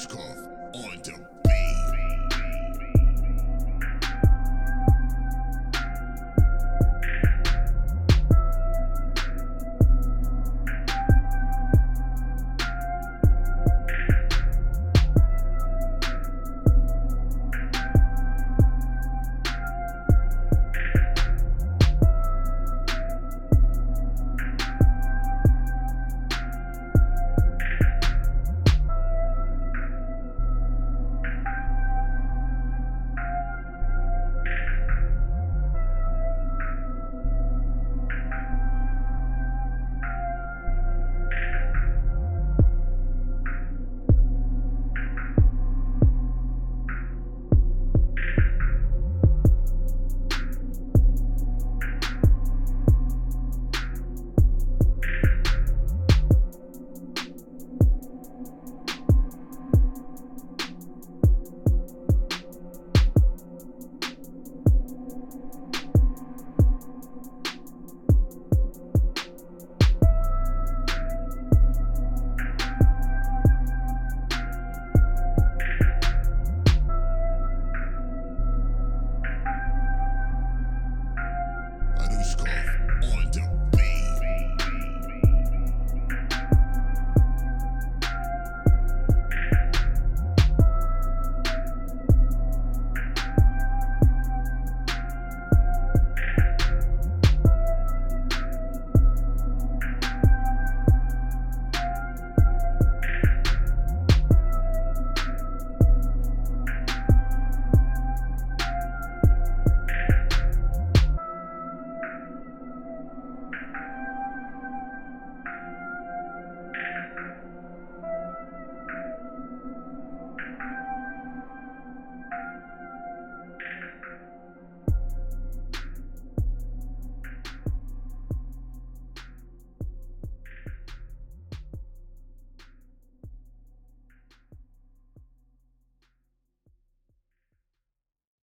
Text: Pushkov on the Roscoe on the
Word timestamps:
Pushkov 0.00 0.38
on 0.72 1.02
the 1.02 1.29
Roscoe 82.30 82.50
on 83.02 83.30
the 83.32 83.49